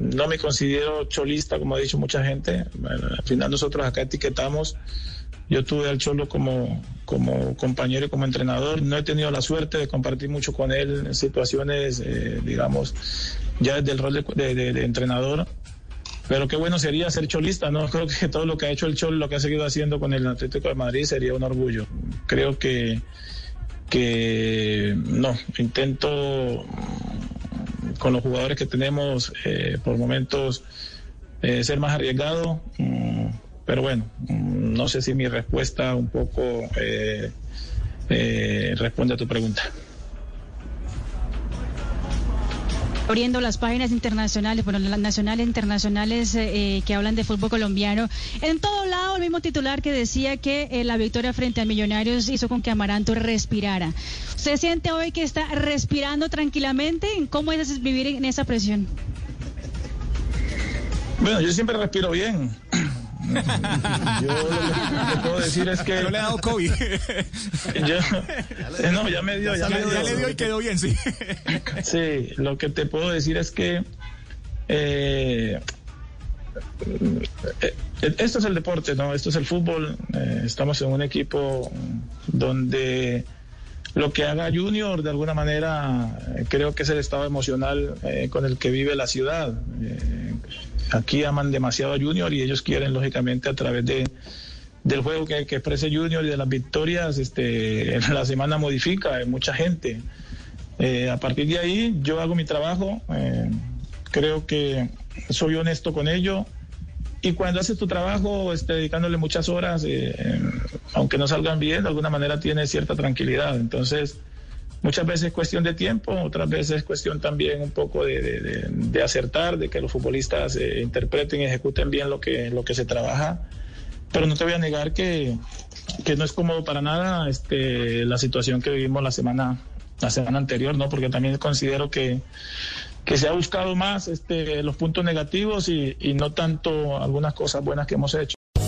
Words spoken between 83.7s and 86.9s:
lo que haga Junior, de alguna manera, creo que es